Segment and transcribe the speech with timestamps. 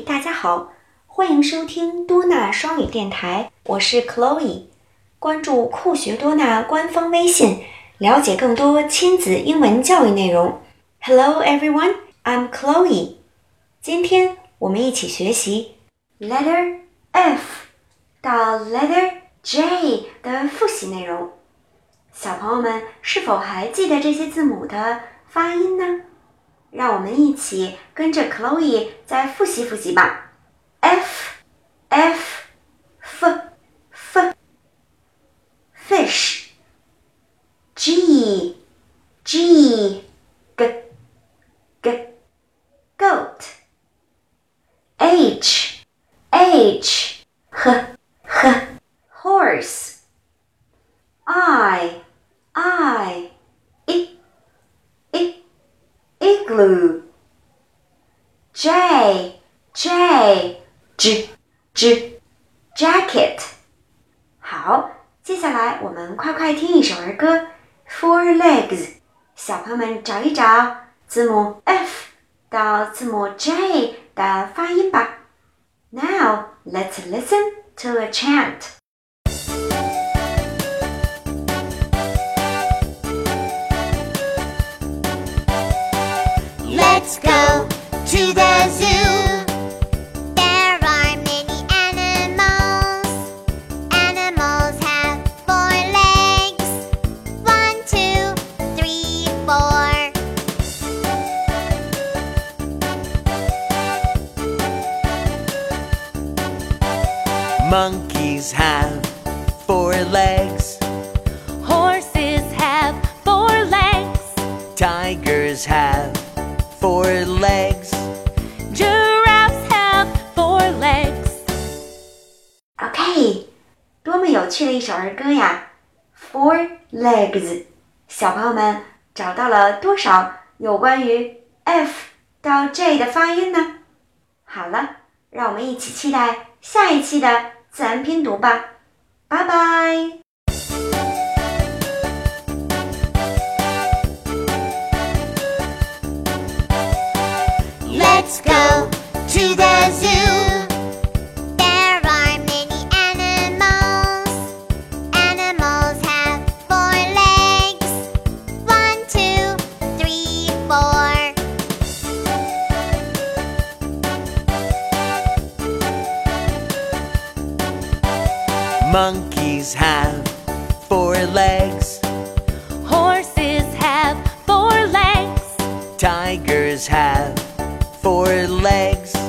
[0.00, 0.72] 大家好，
[1.06, 4.64] 欢迎收听多纳双语电台，我是 Chloe。
[5.18, 7.62] 关注酷学多纳官方微信，
[7.98, 10.60] 了解更多亲子英文教育内容。
[11.02, 11.94] Hello everyone,
[12.24, 13.16] I'm Chloe。
[13.80, 15.74] 今天我们一起学习
[16.18, 16.78] letter
[17.12, 17.66] F
[18.20, 19.12] 到 letter
[19.42, 21.30] J 的复习内容。
[22.12, 26.00] 小朋友们是否还记得这些字母的发音呢？
[26.72, 30.32] 让我们一起跟着 Chloe 再复习复习吧。
[30.80, 31.34] F
[31.90, 32.41] F
[56.52, 57.02] igloo.
[58.52, 59.40] J
[59.72, 60.62] J
[60.98, 61.28] J
[61.74, 62.20] J
[62.76, 63.40] jacket。
[64.38, 64.90] 好，
[65.22, 67.36] 接下来我们快快听一首儿歌
[67.88, 68.68] 《Four Legs》。
[69.34, 72.10] 小朋友们找一找字母 F
[72.50, 75.20] 到字母 J 的发音吧。
[75.90, 78.81] Now let's listen to a chant.
[107.72, 109.02] Monkeys have
[109.66, 110.78] four legs.
[111.64, 114.20] Horses have four legs.
[114.76, 116.14] Tigers have
[116.78, 117.90] four legs.
[118.74, 121.30] Giraffes have four legs.
[122.76, 123.46] OK，
[124.02, 125.68] 多么有趣的一首儿歌呀
[126.30, 127.64] ！Four legs，
[128.06, 128.82] 小朋友们
[129.14, 132.10] 找到了多少有关于 F
[132.42, 133.76] 到 J 的发音呢？
[134.44, 134.96] 好了，
[135.30, 137.28] 让我们一起期待下一期的
[137.72, 138.74] 自然拼读吧！
[139.28, 140.21] 拜拜。
[168.92, 170.28] Monkeys have
[170.86, 171.98] four legs.
[172.84, 175.56] Horses have four legs.
[175.96, 177.38] Tigers have
[178.02, 179.21] four legs.